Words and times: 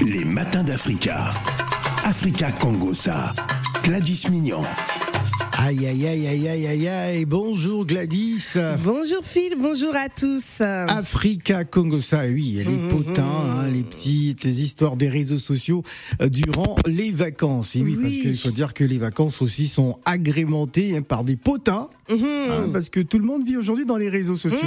Les 0.00 0.24
matins 0.24 0.62
d'Africa. 0.64 1.30
Africa 2.04 2.50
Congosa. 2.52 3.32
Gladys 3.84 4.24
Mignon. 4.30 4.62
Aïe, 5.52 5.86
aïe, 5.86 6.06
aïe, 6.06 6.26
aïe, 6.26 6.48
aïe, 6.48 6.66
aïe, 6.66 6.88
aïe. 6.88 7.24
Bonjour 7.26 7.84
Gladys. 7.84 8.54
Bonjour 8.82 9.22
Phil, 9.22 9.54
bonjour 9.58 9.94
à 9.94 10.08
tous. 10.08 10.60
Africa 10.62 11.64
Congosa, 11.64 12.22
oui, 12.24 12.62
les 12.66 12.88
potins, 12.88 13.24
hein, 13.24 13.68
les 13.68 13.82
petites 13.82 14.44
histoires 14.46 14.96
des 14.96 15.08
réseaux 15.08 15.36
sociaux 15.38 15.82
euh, 16.22 16.28
durant 16.28 16.76
les 16.86 17.10
vacances. 17.12 17.76
Et 17.76 17.82
oui, 17.82 17.96
parce 18.00 18.14
Oui. 18.14 18.20
qu'il 18.20 18.36
faut 18.38 18.50
dire 18.50 18.72
que 18.72 18.84
les 18.84 18.98
vacances 18.98 19.42
aussi 19.42 19.68
sont 19.68 19.98
agrémentées 20.06 20.96
hein, 20.96 21.02
par 21.02 21.24
des 21.24 21.36
potins, 21.36 21.88
hein, 22.10 22.68
parce 22.72 22.88
que 22.88 23.00
tout 23.00 23.18
le 23.18 23.24
monde 23.26 23.44
vit 23.44 23.56
aujourd'hui 23.58 23.84
dans 23.84 23.98
les 23.98 24.08
réseaux 24.08 24.36
sociaux. 24.36 24.58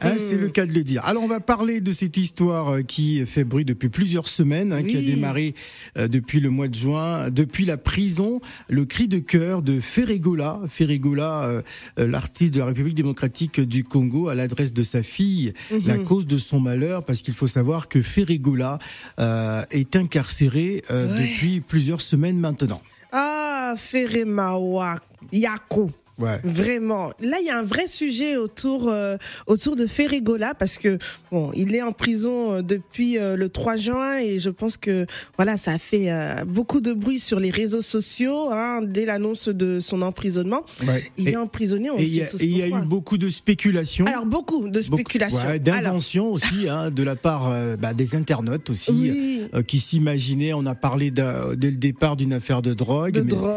Hein, 0.00 0.14
c'est 0.16 0.36
le 0.36 0.48
cas 0.48 0.66
de 0.66 0.72
le 0.72 0.82
dire. 0.84 1.04
Alors 1.04 1.22
on 1.22 1.28
va 1.28 1.40
parler 1.40 1.80
de 1.80 1.92
cette 1.92 2.16
histoire 2.16 2.68
euh, 2.70 2.82
qui 2.82 3.24
fait 3.26 3.44
bruit 3.44 3.64
depuis 3.64 3.88
plusieurs 3.88 4.28
semaines, 4.28 4.72
hein, 4.72 4.82
qui 4.82 4.96
a 4.96 5.00
démarré 5.00 5.54
euh, 5.98 6.08
depuis 6.08 6.40
le 6.40 6.50
mois 6.50 6.68
de 6.68 6.74
juin, 6.74 7.30
depuis 7.30 7.64
la 7.64 7.76
prison, 7.76 8.40
le 8.68 8.84
cri 8.84 9.08
de 9.08 9.18
cœur 9.18 9.62
de 9.62 9.80
Ferregola, 9.80 10.60
Ferregola, 10.68 11.44
euh, 11.44 11.62
l'artiste 11.98 12.54
de 12.54 12.58
la 12.60 12.66
République 12.66 12.94
démocratique 12.94 13.60
du 13.60 13.84
Congo, 13.84 14.28
à 14.28 14.34
l'adresse 14.34 14.72
de 14.72 14.82
sa 14.82 15.02
fille, 15.02 15.52
la 15.86 15.98
cause 15.98 16.26
de 16.26 16.38
son 16.38 16.60
malheur, 16.60 17.04
parce 17.04 17.22
qu'il 17.22 17.34
faut 17.34 17.46
savoir 17.46 17.88
que 17.88 18.02
Ferregola 18.02 18.78
euh, 19.18 19.62
est 19.70 19.96
incarcéré 19.96 20.82
Ouais. 20.90 21.06
depuis 21.08 21.60
plusieurs 21.60 22.00
semaines 22.00 22.38
maintenant. 22.38 22.80
Ah, 23.12 23.74
Feremawa, 23.76 25.00
Yako. 25.32 25.90
Ouais. 26.22 26.40
Vraiment. 26.44 27.10
Là, 27.20 27.38
il 27.40 27.46
y 27.46 27.50
a 27.50 27.58
un 27.58 27.62
vrai 27.64 27.86
sujet 27.88 28.36
autour 28.36 28.88
euh, 28.88 29.16
autour 29.46 29.76
de 29.76 29.86
Ferregola 29.86 30.54
parce 30.54 30.78
que 30.78 30.98
bon, 31.30 31.50
il 31.54 31.74
est 31.74 31.82
en 31.82 31.92
prison 31.92 32.52
euh, 32.52 32.62
depuis 32.62 33.18
euh, 33.18 33.36
le 33.36 33.48
3 33.48 33.76
juin 33.76 34.18
et 34.18 34.38
je 34.38 34.50
pense 34.50 34.76
que 34.76 35.06
voilà, 35.36 35.56
ça 35.56 35.72
a 35.72 35.78
fait 35.78 36.10
euh, 36.12 36.44
beaucoup 36.46 36.80
de 36.80 36.92
bruit 36.92 37.18
sur 37.18 37.40
les 37.40 37.50
réseaux 37.50 37.82
sociaux 37.82 38.50
hein, 38.52 38.80
dès 38.82 39.04
l'annonce 39.04 39.48
de 39.48 39.80
son 39.80 40.02
emprisonnement. 40.02 40.62
Ouais. 40.86 41.02
Il 41.18 41.28
Et- 41.28 41.32
est 41.32 41.36
emprisonné. 41.36 41.90
On 41.90 41.98
Et 41.98 42.04
il 42.04 42.14
y 42.14 42.22
a, 42.22 42.26
et 42.26 42.28
il 42.44 42.56
y 42.56 42.62
a 42.62 42.68
eu 42.68 42.82
beaucoup 42.86 43.18
de 43.18 43.28
spéculations. 43.28 44.06
alors 44.06 44.26
beaucoup 44.26 44.68
de 44.68 44.80
spéculations. 44.80 45.46
ouais, 45.48 45.58
d'inventions 45.58 46.32
aussi 46.32 46.68
hein, 46.68 46.90
de 46.90 47.02
la 47.02 47.16
part 47.16 47.50
bah, 47.78 47.94
des 47.94 48.14
internautes 48.14 48.70
aussi 48.70 48.90
oui, 48.92 49.42
qui 49.66 49.80
s'imaginaient. 49.80 50.52
On 50.54 50.66
a 50.66 50.74
parlé 50.74 51.10
dès 51.10 51.22
le 51.70 51.76
départ 51.76 52.16
d'une 52.16 52.32
affaire 52.32 52.62
de 52.62 52.74
drogue, 52.74 53.12
de 53.12 53.20
mais 53.22 53.30
drogue, 53.30 53.50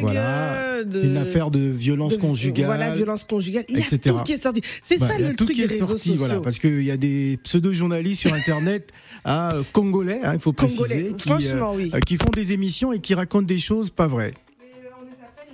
voilà, 0.00 0.84
de 0.84 1.02
une 1.04 1.16
affaire 1.16 1.50
de 1.50 1.58
violence 1.60 2.12
de- 2.14 2.18
conjugale. 2.20 2.66
Voilà, 2.66 2.90
violence 2.94 3.24
conjugale. 3.24 3.64
Il 3.68 3.76
y 3.78 3.82
a 3.82 3.86
etc. 3.86 3.98
tout 4.16 4.22
qui 4.22 4.32
est 4.32 4.42
sorti. 4.42 4.60
C'est 4.82 4.98
Bah, 4.98 5.08
ça 5.08 5.18
le 5.18 5.34
tout 5.34 5.44
truc 5.44 5.56
qui 5.56 5.62
des 5.62 5.62
est 5.66 5.70
réseaux 5.72 5.86
sorti, 5.86 6.10
sociaux. 6.10 6.16
voilà, 6.24 6.40
parce 6.40 6.58
qu'il 6.58 6.82
y 6.82 6.90
a 6.90 6.96
des 6.96 7.38
pseudo-journalistes 7.42 8.20
sur 8.22 8.32
Internet, 8.34 8.90
hein, 9.24 9.50
euh, 9.54 9.62
congolais, 9.72 10.20
hein, 10.22 10.32
il 10.34 10.40
faut 10.40 10.52
préciser, 10.52 10.82
Congolais, 10.82 11.12
qui, 11.16 11.28
franchement, 11.28 11.72
oui. 11.76 11.90
euh, 11.94 12.00
qui 12.00 12.16
font 12.16 12.30
des 12.34 12.52
émissions 12.52 12.92
et 12.92 13.00
qui 13.00 13.14
racontent 13.14 13.46
des 13.46 13.58
choses 13.58 13.90
pas 13.90 14.06
vraies. 14.06 14.34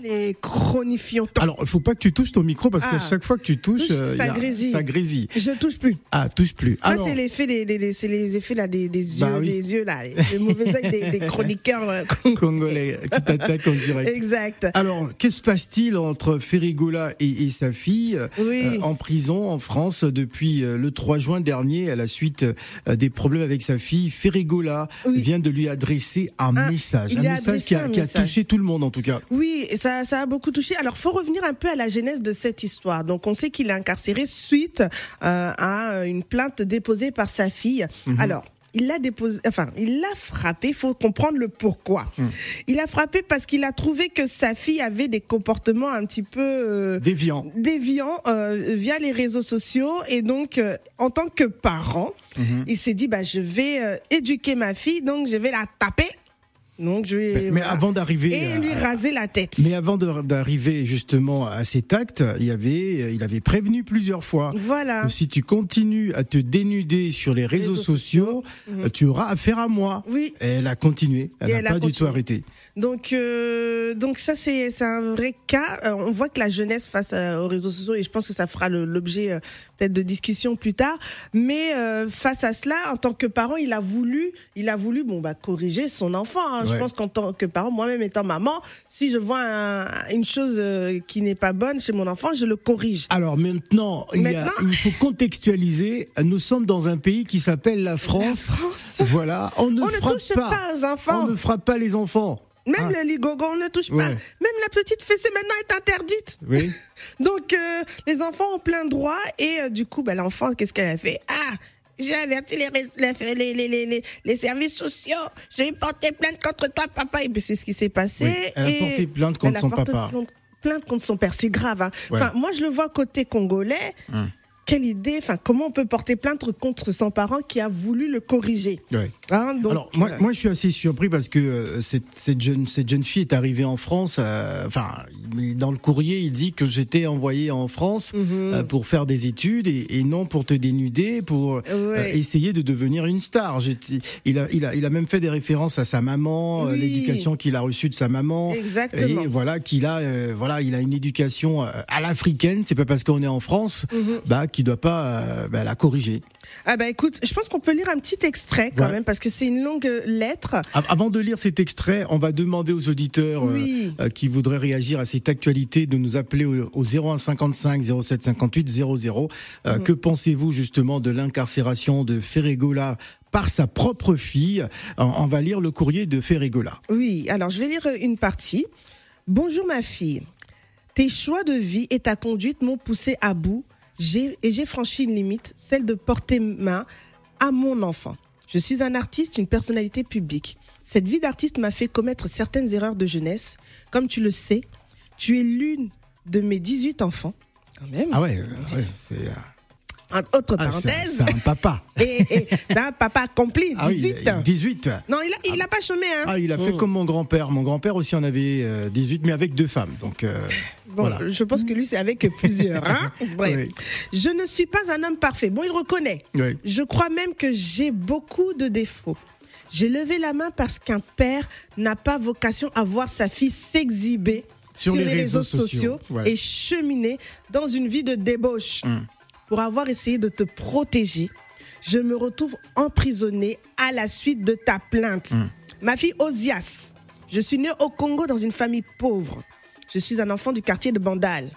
Les 0.05 0.37
chronifions. 0.39 1.27
Alors, 1.41 1.57
il 1.61 1.67
faut 1.67 1.81
pas 1.81 1.95
que 1.95 1.99
tu 2.01 2.13
touches 2.13 2.33
ton 2.33 2.43
micro 2.43 2.69
parce 2.69 2.85
qu'à 2.85 2.99
Ah. 3.01 3.07
chaque 3.09 3.25
fois 3.25 3.39
que 3.39 3.43
tu 3.43 3.57
touches, 3.57 3.87
Touche, 3.89 3.97
euh, 3.99 4.17
ça 4.17 4.25
a- 4.25 4.29
grésille. 4.29 4.71
ça 4.73 4.83
grésille. 4.83 5.29
Je 5.35 5.51
touche 5.53 5.79
plus. 5.79 5.97
Ah, 6.13 6.29
touche 6.29 6.53
plus. 6.53 6.79
Ça, 6.83 6.97
c'est 7.03 7.15
l'effet 7.15 7.47
des, 7.47 7.65
des- 7.65 7.79
les 7.79 8.37
effets 8.37 8.55
là 8.55 8.69
des, 8.69 8.91
des 8.91 9.01
yeux, 9.21 9.27
Bah 9.27 9.39
oui. 9.41 9.47
des 9.49 9.73
yeux 9.73 9.85
là, 9.85 10.03
les 10.31 10.39
mauvais 10.39 10.77
œils 10.77 10.91
des, 10.91 11.19
des 11.19 11.27
chroniqueurs. 11.27 11.89
euh, 11.89 12.03
congolais 12.37 12.99
qui 13.05 13.23
t'attaquent 13.23 13.67
en 13.67 13.73
direct. 13.73 14.11
exact. 14.15 14.67
Alors, 14.75 15.09
que 15.17 15.31
se 15.31 15.41
passe-t-il 15.41 15.97
entre 15.97 16.39
Ferrigola 16.39 17.15
et, 17.19 17.45
et 17.45 17.49
sa 17.49 17.73
fille 17.73 18.17
euh, 18.17 18.29
Oui. 18.39 18.79
en 18.83 18.95
prison 18.95 19.49
en 19.51 19.59
France 19.59 20.05
depuis 20.05 20.65
euh, 20.65 20.77
le 20.77 20.91
3 20.91 21.19
juin 21.19 21.41
dernier 21.41 21.91
à 21.91 21.97
la 21.97 22.07
suite 22.07 22.45
euh, 22.89 22.97
des 22.97 23.09
problèmes 23.09 23.43
avec 23.43 23.63
sa 23.63 23.79
fille? 23.79 24.11
Ferrigola 24.11 24.89
Oui. 25.07 25.21
vient 25.23 25.39
de 25.39 25.49
lui 25.49 25.67
adresser 25.69 26.31
un 26.39 26.55
Un- 26.57 26.71
message, 26.71 27.17
un 27.17 27.23
message 27.23 27.65
qui 27.65 27.75
a, 27.75 27.89
qui 27.89 28.01
a 28.01 28.07
touché 28.07 28.45
tout 28.45 28.59
le 28.59 28.65
monde 28.65 28.85
en 28.85 28.91
tout 28.91 29.01
cas. 29.03 29.21
Oui, 29.31 29.67
et 29.71 29.77
ça, 30.03 30.05
ça 30.05 30.21
a 30.23 30.27
beaucoup 30.27 30.51
touché. 30.51 30.77
Alors, 30.77 30.97
faut 30.97 31.13
revenir 31.13 31.45
un 31.45 31.55
peu 31.55 31.69
à 31.69 31.75
la 31.75 31.89
genèse 31.89 32.21
de 32.21 32.33
cette 32.33 32.63
histoire. 32.63 33.05
Donc, 33.05 33.27
on 33.27 33.35
sait 33.35 33.51
qu'il 33.51 33.69
est 33.71 33.73
incarcéré 33.73 34.27
suite 34.27 34.83
euh, 35.23 35.53
à 35.57 36.05
une 36.07 36.23
plainte 36.25 36.63
déposée 36.63 37.11
par 37.11 37.29
sa 37.31 37.51
fille. 37.51 37.87
Mhm. 38.07 38.21
Alors. 38.21 38.45
Il 38.77 38.89
l'a 38.89 38.99
déposé, 38.99 39.39
enfin, 39.47 39.69
il 39.79 40.01
l'a 40.01 40.09
frappé. 40.17 40.67
Il 40.71 40.75
faut 40.75 40.95
comprendre 40.95 41.39
le 41.39 41.47
pourquoi. 41.47 42.07
Mhm. 42.19 42.29
Il 42.67 42.81
a 42.81 42.89
frappé 42.89 43.23
parce 43.23 43.47
qu'il 43.47 43.63
a 43.63 43.71
trouvé 43.71 44.09
que 44.09 44.27
sa 44.27 44.57
fille 44.57 44.81
avait 44.81 45.07
des 45.07 45.21
comportements 45.21 45.91
un 45.93 46.05
petit 46.07 46.25
peu 46.25 46.41
euh, 46.43 46.99
Déviant. 46.99 47.47
déviant 47.55 48.11
euh, 48.27 48.61
via 48.75 48.99
les 48.99 49.13
réseaux 49.13 49.43
sociaux 49.43 49.93
et 50.09 50.23
donc 50.23 50.59
euh, 50.59 50.77
en 50.99 51.11
tant 51.11 51.29
que 51.29 51.45
parent, 51.45 52.13
Mhm. 52.37 52.65
il 52.67 52.77
s'est 52.77 52.95
dit 52.95 53.07
bah 53.07 53.23
je 53.23 53.39
vais 53.39 53.79
euh, 53.81 53.97
éduquer 54.11 54.57
ma 54.57 54.75
fille 54.75 55.03
donc 55.03 55.29
je 55.29 55.37
vais 55.37 55.53
la 55.53 55.67
taper. 55.79 56.11
Donc 56.79 57.07
je 57.07 57.17
vais 57.17 57.35
Mais, 57.35 57.51
voilà. 57.51 57.71
avant 57.71 57.93
d'arriver 57.93 58.33
et 58.37 58.59
lui 58.59 58.73
raser 58.75 59.13
la 59.13 59.29
tête. 59.29 59.59
mais 59.63 59.75
avant 59.75 59.97
d'arriver 59.97 60.87
justement 60.87 61.47
à 61.47 61.63
cet 61.63 61.93
acte, 61.93 62.25
il 62.41 62.51
avait 62.51 63.15
il 63.15 63.23
avait 63.23 63.41
prévenu 63.41 63.85
plusieurs 63.85 64.25
fois 64.25 64.53
Voilà. 64.57 65.03
que 65.05 65.09
si 65.09 65.29
tu 65.29 65.43
continues 65.43 66.13
à 66.15 66.25
te 66.25 66.39
dénuder 66.39 67.13
sur 67.13 67.33
les 67.33 67.47
réseaux, 67.47 67.73
Réseaux 67.75 67.77
sociaux, 67.83 68.43
sociaux. 68.67 68.89
tu 68.93 69.05
auras 69.05 69.27
affaire 69.29 69.59
à 69.61 69.69
moi. 69.69 70.03
Oui. 70.09 70.35
Et 70.41 70.47
elle 70.47 70.67
a 70.67 70.75
continué, 70.77 71.31
elle 71.41 71.63
n'a 71.63 71.71
pas 71.71 71.75
du 71.75 71.81
tout 71.81 71.87
continué. 72.05 72.09
arrêté. 72.11 72.45
Donc 72.77 73.13
euh, 73.13 73.95
donc 73.95 74.19
ça 74.19 74.35
c'est 74.35 74.71
c'est 74.73 74.85
un 74.85 75.01
vrai 75.01 75.33
cas. 75.47 75.79
Euh, 75.85 75.93
on 75.93 76.11
voit 76.11 76.29
que 76.29 76.41
la 76.41 76.49
jeunesse 76.49 76.87
face 76.87 77.11
euh, 77.13 77.39
aux 77.39 77.47
réseaux 77.47 77.71
sociaux 77.71 77.95
et 77.95 78.03
je 78.03 78.11
pense 78.11 78.27
que 78.27 78.33
ça 78.33 78.49
fera 78.49 78.69
l'objet 78.69 79.31
euh, 79.31 79.39
peut-être 79.79 79.93
de 79.93 80.03
discussions 80.03 80.57
plus 80.57 80.75
tard. 80.75 80.99
Mais 81.33 81.73
euh, 81.75 82.09
face 82.11 82.43
à 82.43 82.53
cela, 82.53 82.75
en 82.93 82.97
tant 82.97 83.13
que 83.13 83.27
parent, 83.29 83.55
il 83.55 83.73
a 83.73 83.79
voulu 83.79 84.33
il 84.57 84.69
a 84.69 84.77
voulu 84.77 85.05
bon 85.05 85.21
bah 85.21 85.35
corriger 85.35 85.87
son 85.89 86.15
enfant. 86.15 86.41
hein. 86.53 86.65
Je 86.65 86.75
pense 86.75 86.93
qu'en 86.93 87.07
tant 87.07 87.33
que 87.33 87.47
parent, 87.47 87.71
moi-même 87.71 88.03
étant 88.03 88.25
maman, 88.25 88.61
si 88.89 89.11
je 89.13 89.19
vois 89.19 89.41
un- 89.41 90.09
une 90.13 90.25
chose 90.25 90.57
euh, 90.59 90.99
qui 91.07 91.23
n'est 91.23 91.37
pas 91.37 91.53
bonne 91.53 91.79
chez 91.79 91.93
mon 91.93 92.09
enfant, 92.09 92.35
je 92.35 92.45
le 92.45 92.57
corrige. 92.57 93.07
Alors 93.11 93.37
maintenant, 93.37 94.05
il, 94.15 94.27
a- 94.35 94.47
faut 94.83 94.91
contextualiser. 94.99 96.09
Nous 96.25 96.41
sommes 96.41 96.67
dans 96.67 96.89
un 96.89 96.97
pays 96.97 97.23
qui 97.23 97.39
s'appelle 97.39 97.85
la 97.85 97.97
France. 97.99 98.49
La 98.49 98.55
France. 98.57 98.95
Voilà, 99.01 99.53
on 99.59 99.71
ne 99.71 99.81
On 99.81 99.87
ne 99.87 99.91
frappe 99.93 100.15
touche 100.15 100.29
pas. 100.35 100.51
pas 100.51 100.75
aux 100.77 100.85
enfants. 100.85 101.25
On 101.25 101.27
ne 101.29 101.37
frappe 101.37 101.65
pas 101.65 101.79
les 101.79 101.95
enfants. 101.95 102.41
Même 102.67 102.77
Ah. 102.95 103.03
le 103.03 103.09
ligogo, 103.09 103.45
on 103.45 103.57
ne 103.57 103.69
touche 103.69 103.91
pas. 103.91 103.97
Ouais. 103.97 104.05
Même 104.09 104.53
la 104.63 104.69
petite 104.71 105.03
fessée 105.03 105.29
maintenant 105.35 105.55
est 105.69 105.75
interdite. 105.75 106.39
Oui. 106.47 106.73
Donc 107.21 107.53
euh, 107.53 107.83
les 108.07 108.23
enfants 108.23 108.55
ont 108.55 108.59
plein 108.59 108.85
droit 108.87 109.19
et 109.39 109.61
euh, 109.61 109.69
du 109.69 109.85
coup 109.87 110.03
bah, 110.03 110.15
l'enfant 110.15 110.53
qu'est-ce 110.55 110.73
qu'elle 110.73 110.89
a 110.95 110.97
fait? 110.97 111.21
Ah 111.29 111.53
j'ai 111.97 112.15
averti 112.15 112.57
les, 112.57 112.69
les, 112.71 113.13
les, 113.35 113.55
les, 113.55 113.69
les, 113.69 113.87
les- 113.87 114.03
les 114.25 114.37
services 114.37 114.75
sociaux, 114.75 115.15
j'ai 115.57 115.71
porté 115.71 116.11
plainte 116.11 116.43
contre 116.43 116.67
toi 116.73 116.87
papa 116.93 117.23
et 117.23 117.29
puis 117.29 117.41
c'est 117.41 117.55
ce 117.55 117.65
qui 117.65 117.73
s'est 117.73 117.89
passé. 117.89 118.25
Oui, 118.25 118.53
elle 118.57 118.65
a 118.65 118.69
et 118.71 118.79
porté 118.81 119.07
plainte 119.07 119.39
contre 119.39 119.61
son 119.61 119.71
papa. 119.71 120.09
Plainte, 120.11 120.29
plainte 120.61 120.85
contre 120.87 121.05
son 121.05 121.17
père, 121.17 121.35
c'est 121.39 121.51
grave. 121.51 121.83
Hein. 121.83 121.91
Ouais. 122.11 122.21
Enfin, 122.21 122.33
moi 122.35 122.51
je 122.53 122.63
le 122.63 122.69
vois 122.69 122.89
côté 122.89 123.25
congolais. 123.25 123.95
Hum. 124.13 124.29
Quelle 124.67 124.85
idée, 124.85 125.17
enfin 125.19 125.37
comment 125.43 125.67
on 125.67 125.71
peut 125.71 125.85
porter 125.85 126.17
plainte 126.17 126.45
contre 126.59 126.91
son 126.93 127.11
parent 127.11 127.41
qui 127.47 127.61
a 127.61 127.69
voulu 127.69 128.11
le 128.11 128.21
corriger 128.21 128.81
Ouais. 128.93 129.11
Hein, 129.31 129.55
donc, 129.63 129.73
Alors 129.73 129.91
moi, 129.95 130.09
euh, 130.11 130.17
moi, 130.21 130.33
je 130.33 130.39
suis 130.39 130.49
assez 130.49 130.71
surpris 130.71 131.09
parce 131.09 131.29
que 131.29 131.39
euh, 131.39 131.81
cette, 131.83 132.05
cette 132.15 132.41
jeune 132.41 132.67
cette 132.67 132.89
jeune 132.89 133.05
fille 133.05 133.23
est 133.23 133.33
arrivée 133.33 133.65
en 133.65 133.77
France. 133.77 134.17
euh, 134.19 134.67
Enfin, 134.67 134.89
dans 135.57 135.71
le 135.71 135.77
courrier, 135.79 136.21
il 136.21 136.33
dit 136.33 136.53
que 136.53 136.65
j'étais 136.67 137.07
envoyé 137.07 137.51
en 137.51 137.69
France 137.69 138.13
Mhm. 138.15 138.65
pour 138.69 138.87
faire 138.87 139.05
des 139.07 139.27
études 139.27 139.67
et, 139.67 139.99
et 139.99 140.05
non 140.05 140.25
pour 140.25 140.45
te 140.45 140.55
dénuder, 140.55 141.21
pour 141.23 141.61
Ouais. 141.75 142.17
essayer 142.17 142.53
de 142.53 142.63
devenir 142.63 143.05
une 143.07 143.21
star. 143.21 143.61
Il 144.25 144.39
a, 144.39 144.47
il 144.53 144.65
a, 144.65 144.75
il 144.75 144.85
a 144.87 144.91
même 144.91 145.07
fait 145.07 145.21
des 145.21 145.31
références 145.31 145.79
à 145.79 145.85
sa 145.85 146.01
maman, 146.01 146.65
Oui. 146.65 146.79
l'éducation 146.79 147.37
qu'il 147.37 147.57
a 147.57 147.61
reçue 147.61 147.89
de 147.91 147.95
sa 147.95 148.09
maman. 148.09 148.55
Exactement. 148.55 149.23
Et 149.23 149.27
voilà 149.27 149.61
qu'il 149.61 149.85
a, 149.87 150.01
voilà, 150.35 150.63
il 150.63 150.75
a 150.75 150.79
une 150.81 150.93
éducation 150.95 151.63
à 151.63 152.01
l'africaine. 152.01 152.63
C'est 152.65 152.75
pas 152.75 152.85
parce 152.87 153.05
qu'on 153.05 153.23
est 153.23 153.27
en 153.27 153.41
France, 153.41 153.85
Mhm. 153.93 154.21
bah, 154.27 154.47
qu'il 154.55 154.65
doit 154.65 154.81
pas 154.81 155.05
euh, 155.21 155.49
bah, 155.49 155.65
la 155.65 155.75
corriger. 155.75 156.23
Ah 156.65 156.77
bah 156.77 156.89
écoute, 156.89 157.19
je 157.23 157.35
pense 157.35 157.49
qu'on 157.49 157.59
peut 157.59 157.75
lire 157.75 157.89
un 157.89 157.99
petit 157.99 158.19
extrait 158.25 158.71
quand 158.77 158.85
Ouais. 158.87 158.93
même 158.93 159.05
parce 159.05 159.19
que 159.19 159.29
c'est 159.29 159.47
une 159.47 159.63
longue 159.63 159.91
lettre. 160.07 160.55
Av- 160.73 160.85
Avant 160.89 161.11
de 161.11 161.19
lire 161.19 161.39
cet 161.39 161.59
extrait, 161.59 162.05
on 162.09 162.19
va 162.19 162.31
demander 162.33 162.73
aux 162.73 162.89
auditeurs 162.89 163.45
euh, 163.45 163.55
Oui. 163.55 163.95
euh, 164.01 164.09
qui 164.09 164.29
voudraient 164.29 164.59
réagir 164.59 165.01
à 165.01 165.05
cette 165.05 165.29
actualité 165.29 165.87
de 165.87 165.97
nous 165.99 166.17
appeler 166.17 166.45
au, 166.45 166.71
au 166.73 166.85
01 166.85 167.17
55 167.19 167.83
07 168.03 168.23
58 168.23 168.69
00. 168.69 169.29
Euh, 169.67 169.79
Que 169.81 169.93
pensez-vous 169.93 170.53
justement 170.53 171.01
de 171.01 171.11
l'incarcération 171.11 172.05
de 172.05 172.21
Ferregola 172.21 172.97
par 173.33 173.49
sa 173.49 173.67
propre 173.67 174.15
fille? 174.15 174.65
On, 174.99 175.27
va 175.27 175.41
lire 175.41 175.61
le 175.61 175.73
courrier 175.73 176.07
de 176.07 176.21
Ferregola. 176.21 176.81
Oui, 176.89 177.27
alors 177.29 177.51
je 177.51 177.59
vais 177.59 177.67
lire 177.69 177.89
une 178.01 178.17
partie. 178.19 178.67
Bonjour 179.27 179.67
ma 179.67 179.83
fille. 179.83 180.23
Tes 180.95 181.09
choix 181.09 181.43
de 181.43 181.55
vie 181.55 181.89
et 181.91 181.99
ta 181.99 182.15
conduite 182.15 182.63
m'ont 182.63 182.77
poussé 182.77 183.17
à 183.21 183.35
bout 183.35 183.65
et 184.01 184.51
j'ai 184.51 184.67
franchi 184.67 185.05
une 185.05 185.15
limite, 185.15 185.53
celle 185.57 185.85
de 185.85 185.95
porter 185.95 186.41
main 186.41 186.87
à 187.41 187.51
mon 187.51 187.83
enfant. 187.83 188.17
Je 188.47 188.59
suis 188.59 188.83
un 188.83 188.95
artiste, 188.95 189.39
une 189.39 189.47
personnalité 189.47 190.05
publique. 190.05 190.59
Cette 190.83 191.09
vie 191.09 191.21
d'artiste 191.21 191.59
m'a 191.59 191.71
fait 191.71 191.89
commettre 191.89 192.29
certaines 192.29 192.73
erreurs 192.73 192.97
de 192.97 193.07
jeunesse. 193.07 193.57
Comme 193.91 194.07
tu 194.07 194.21
le 194.21 194.31
sais, 194.31 194.61
tu 195.17 195.41
es 195.41 195.43
l'une 195.43 195.91
de 196.27 196.41
mes 196.41 196.59
18 196.59 197.03
enfants. 197.03 197.35
Quand 197.79 197.87
même. 197.87 198.11
Ah 198.13 198.21
ouais, 198.21 198.39
euh, 198.39 198.77
ouais 198.77 198.85
c'est. 198.97 199.31
Euh, 200.13 200.23
autre 200.37 200.57
Ah, 200.59 200.71
c'est- 200.71 200.87
parenthèse. 200.89 201.15
C'est 201.17 201.31
un 201.35 201.39
papa. 201.39 201.83
Et, 202.01 202.47
un 202.77 202.93
papa 202.93 203.21
accompli, 203.23 203.75
18. 203.89 204.17
Ah 204.27 204.37
oui, 204.39 204.43
18. 204.43 204.91
Non, 205.09 205.19
il 205.27 205.33
a, 205.33 205.55
il 205.55 205.61
a 205.63 205.69
pas 205.69 205.81
chômé, 205.81 206.07
hein. 206.07 206.25
Ah, 206.27 206.39
il 206.39 206.53
a 206.53 206.59
fait 206.59 206.73
Mm. 206.73 206.77
comme 206.77 206.91
mon 206.91 207.05
grand-père. 207.05 207.51
Mon 207.51 207.63
grand-père 207.63 207.97
aussi 207.97 208.15
en 208.17 208.23
avait 208.25 208.61
euh, 208.63 208.91
18, 208.91 209.23
mais 209.25 209.33
avec 209.33 209.55
deux 209.55 209.67
femmes. 209.67 209.95
Donc, 210.01 210.23
euh, 210.25 210.39
Bon, 210.89 211.09
voilà. 211.09 211.19
je 211.29 211.43
pense 211.45 211.65
que 211.65 211.73
lui, 211.73 211.87
c'est 211.87 211.97
avec 211.97 212.27
plusieurs. 212.39 212.89
Hein 212.89 213.11
Bref. 213.37 213.57
Oui. 213.57 213.75
Je 214.13 214.29
ne 214.31 214.47
suis 214.47 214.67
pas 214.67 214.81
un 214.93 215.03
homme 215.03 215.17
parfait. 215.17 215.51
Bon, 215.51 215.63
il 215.65 215.71
reconnaît. 215.73 216.19
Oui. 216.39 216.57
Je 216.65 216.83
crois 216.83 217.09
même 217.09 217.35
que 217.35 217.53
j'ai 217.53 217.91
beaucoup 217.91 218.53
de 218.55 218.69
défauts. 218.69 219.17
J'ai 219.73 219.89
levé 219.89 220.19
la 220.19 220.33
main 220.33 220.51
parce 220.55 220.79
qu'un 220.79 221.01
père 221.01 221.49
n'a 221.77 221.97
pas 221.97 222.19
vocation 222.19 222.71
à 222.77 222.85
voir 222.85 223.09
sa 223.09 223.29
fille 223.29 223.51
s'exhiber 223.51 224.45
Sur 224.73 224.95
les 224.95 225.05
réseaux 225.05 225.43
sociaux, 225.43 225.99
ouais. 226.11 226.31
et 226.31 226.37
cheminer 226.37 227.19
dans 227.51 227.67
une 227.67 227.89
vie 227.89 228.05
de 228.05 228.15
débauche. 228.15 228.83
Mm. 228.85 228.99
Pour 229.55 229.63
avoir 229.63 229.89
essayé 229.89 230.19
de 230.19 230.29
te 230.29 230.43
protéger, 230.43 231.31
je 231.81 232.01
me 232.01 232.17
retrouve 232.17 232.57
emprisonnée 232.75 233.57
à 233.77 233.93
la 233.93 234.09
suite 234.09 234.43
de 234.43 234.55
ta 234.55 234.81
plainte. 234.81 235.31
Mm. 235.31 235.49
Ma 235.81 235.97
fille 235.97 236.13
Osias, 236.19 236.95
je 237.29 237.39
suis 237.41 237.57
née 237.59 237.71
au 237.81 237.89
Congo 237.89 238.27
dans 238.27 238.37
une 238.37 238.51
famille 238.51 238.83
pauvre. 238.99 239.45
Je 239.93 240.01
suis 240.01 240.21
un 240.21 240.29
enfant 240.31 240.51
du 240.51 240.61
quartier 240.61 240.91
de 240.91 240.99
Bandal. 240.99 241.51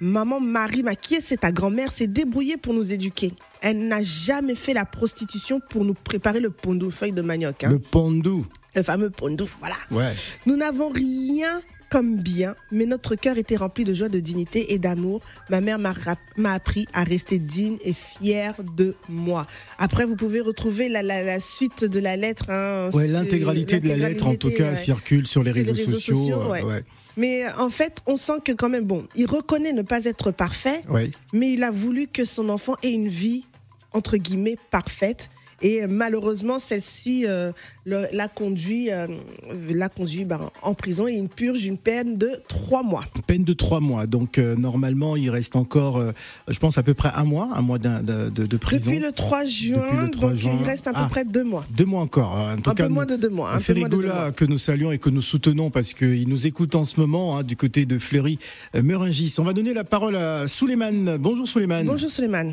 Maman 0.00 0.38
Marie, 0.38 0.84
ma 0.84 0.94
qui 0.94 1.16
est 1.16 1.20
c'est 1.20 1.38
ta 1.38 1.50
grand-mère, 1.50 1.90
s'est 1.90 2.06
débrouillée 2.06 2.56
pour 2.56 2.72
nous 2.72 2.92
éduquer. 2.92 3.32
Elle 3.60 3.88
n'a 3.88 4.00
jamais 4.00 4.54
fait 4.54 4.72
la 4.72 4.84
prostitution 4.84 5.60
pour 5.70 5.84
nous 5.84 5.94
préparer 5.94 6.38
le 6.38 6.50
pondou, 6.50 6.92
feuille 6.92 7.10
de 7.10 7.22
manioc. 7.22 7.64
hein. 7.64 7.68
Le 7.68 7.80
pandou. 7.80 8.46
Le 8.76 8.84
fameux 8.84 9.10
pondou, 9.10 9.48
voilà. 9.58 9.74
Ouais. 9.90 10.12
Nous 10.46 10.54
n'avons 10.54 10.88
rien 10.90 11.62
comme 11.94 12.16
bien, 12.16 12.56
mais 12.72 12.86
notre 12.86 13.14
cœur 13.14 13.38
était 13.38 13.54
rempli 13.54 13.84
de 13.84 13.94
joie, 13.94 14.08
de 14.08 14.18
dignité 14.18 14.72
et 14.74 14.78
d'amour. 14.80 15.20
Ma 15.48 15.60
mère 15.60 15.78
m'a 15.78 16.52
appris 16.52 16.88
à 16.92 17.04
rester 17.04 17.38
digne 17.38 17.76
et 17.84 17.92
fière 17.92 18.54
de 18.76 18.96
moi. 19.08 19.46
Après, 19.78 20.04
vous 20.04 20.16
pouvez 20.16 20.40
retrouver 20.40 20.88
la, 20.88 21.02
la- 21.02 21.22
la 21.22 21.38
suite 21.38 21.84
de 21.84 22.00
la 22.00 22.16
lettre. 22.16 22.50
hein, 22.50 22.90
Ouais, 22.94 23.06
l'intégralité 23.06 23.78
de 23.78 23.86
la 23.88 23.96
lettre, 24.08 24.26
en 24.26 24.34
tout 24.34 24.50
cas, 24.50 24.70
ouais. 24.70 24.74
circule 24.74 25.28
sur 25.28 25.44
les 25.44 25.52
Sur 25.52 25.62
les 25.62 25.70
réseaux, 25.70 25.92
sociaux. 25.92 26.14
sociaux, 26.16 26.40
euh, 26.40 26.50
ouais. 26.50 26.62
ouais. 26.64 26.84
Mais 27.16 27.44
euh, 27.44 27.50
en 27.58 27.70
fait, 27.70 27.98
on 28.06 28.16
sent 28.16 28.40
que 28.44 28.50
quand 28.50 28.68
même, 28.68 28.86
bon, 28.86 29.06
il 29.14 29.26
reconnaît 29.26 29.72
ne 29.72 29.82
pas 29.82 30.04
être 30.06 30.32
parfait, 30.32 30.82
Ouais. 30.90 31.12
mais 31.32 31.52
il 31.52 31.62
a 31.62 31.70
voulu 31.70 32.08
que 32.08 32.24
son 32.24 32.48
enfant 32.48 32.74
ait 32.82 32.90
une 32.92 33.06
vie, 33.06 33.44
entre 33.92 34.16
guillemets, 34.16 34.56
parfaite. 34.72 35.30
Et 35.62 35.82
euh, 35.82 35.86
malheureusement, 35.88 36.58
celle-ci 36.58 37.24
euh, 37.26 37.52
l'a 37.86 38.28
conduit, 38.28 38.90
euh, 38.90 39.06
l'a 39.70 39.88
conduit 39.88 40.24
ben, 40.24 40.50
en 40.62 40.74
prison 40.74 41.06
et 41.08 41.12
il 41.14 41.28
purge 41.28 41.64
une 41.64 41.78
peine 41.78 42.16
de 42.18 42.30
trois 42.48 42.82
mois. 42.82 43.04
Peine 43.26 43.44
de 43.44 43.52
trois 43.52 43.80
mois. 43.80 44.06
Donc, 44.06 44.38
euh, 44.38 44.56
normalement, 44.56 45.16
il 45.16 45.30
reste 45.30 45.56
encore, 45.56 46.02
je 46.48 46.58
pense, 46.58 46.78
à 46.78 46.82
peu 46.82 46.94
près 46.94 47.10
un 47.14 47.24
mois, 47.24 47.50
un 47.54 47.62
mois 47.62 47.78
de, 47.78 48.28
de, 48.30 48.46
de 48.46 48.56
prison. 48.56 48.90
Depuis 48.90 49.02
le 49.02 49.12
3 49.12 49.44
juin, 49.44 49.78
Depuis 49.84 49.96
le 50.04 50.10
3 50.10 50.28
donc 50.30 50.38
juin. 50.38 50.56
il 50.60 50.64
reste 50.66 50.86
à 50.86 50.92
peu 50.92 50.98
Ah. 51.00 51.08
près 51.10 51.24
deux 51.24 51.44
mois. 51.44 51.64
Deux 51.76 51.84
mois 51.84 52.00
encore. 52.02 52.32
En 52.34 52.56
tout 52.60 52.70
Un 52.70 52.74
cas, 52.74 52.86
peu 52.86 52.92
moins 52.92 53.06
de 53.06 53.16
deux 53.16 53.28
mois. 53.30 53.52
Un 53.54 53.58
Ferrigola, 53.58 54.14
mois. 54.14 54.32
que 54.32 54.44
nous 54.44 54.58
saluons 54.58 54.90
et 54.92 54.98
que 54.98 55.10
nous 55.10 55.22
soutenons 55.22 55.70
parce 55.70 55.92
qu'il 55.94 56.28
nous 56.28 56.46
écoute 56.46 56.74
en 56.74 56.84
ce 56.84 56.98
moment 57.00 57.38
hein, 57.38 57.42
du 57.42 57.56
côté 57.56 57.84
de 57.86 57.98
Fleury, 57.98 58.38
Meringis. 58.74 59.34
On 59.38 59.44
va 59.44 59.52
donner 59.52 59.74
la 59.74 59.84
parole 59.84 60.16
à 60.16 60.48
Souleymane. 60.48 61.16
Bonjour 61.18 61.46
Souleymane. 61.48 61.86
Bonjour 61.86 62.10
Suleiman. 62.10 62.52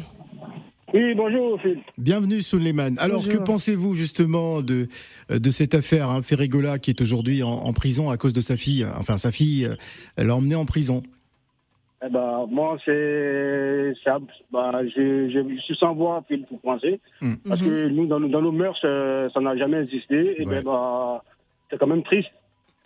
Oui, 0.94 1.14
bonjour, 1.16 1.60
Phil. 1.62 1.80
Bienvenue 1.98 2.42
Souleymane. 2.42 2.98
Alors 3.00 3.22
Bonjour. 3.24 3.40
que 3.40 3.46
pensez-vous 3.46 3.94
justement 3.94 4.62
de 4.62 4.88
euh, 5.32 5.40
de 5.40 5.50
cette 5.52 5.74
affaire 5.74 6.10
hein, 6.10 6.22
Ferrigola 6.22 6.80
qui 6.80 6.90
est 6.90 7.00
aujourd'hui 7.02 7.44
en, 7.44 7.50
en 7.50 7.72
prison 7.74 8.10
à 8.10 8.18
cause 8.18 8.34
de 8.34 8.42
sa 8.42 8.58
fille 8.58 8.86
Enfin 9.00 9.18
sa 9.18 9.32
fille, 9.32 9.66
euh, 9.66 9.76
elle 10.18 10.28
l'a 10.28 10.36
emmené 10.36 10.56
en 10.56 10.66
prison? 10.66 11.02
Eh 12.06 12.10
ben, 12.10 12.46
moi, 12.50 12.78
c'est. 12.84 13.94
ça- 14.04 14.18
Bah, 14.52 14.72
je, 14.84 15.30
je, 15.30 15.56
je 15.56 15.62
suis 15.62 15.76
sans 15.76 15.94
voix, 15.94 16.24
Phil, 16.28 16.46
pour 16.48 16.60
penser. 16.60 17.00
Mm. 17.22 17.34
Parce 17.48 17.62
que 17.62 17.88
nous, 17.90 18.08
dans, 18.08 18.20
nos- 18.20 18.28
dans 18.28 18.42
nos 18.42 18.52
mœurs, 18.52 18.80
euh, 18.84 19.30
ça 19.34 19.40
n'a 19.40 19.56
jamais 19.56 19.78
existé. 19.84 20.42
Et 20.42 20.46
Ouais. 20.48 20.56
ben, 20.56 20.64
bah, 20.64 21.24
c'est 21.70 21.78
quand 21.78 21.88
même 21.88 22.04
triste. 22.04 22.32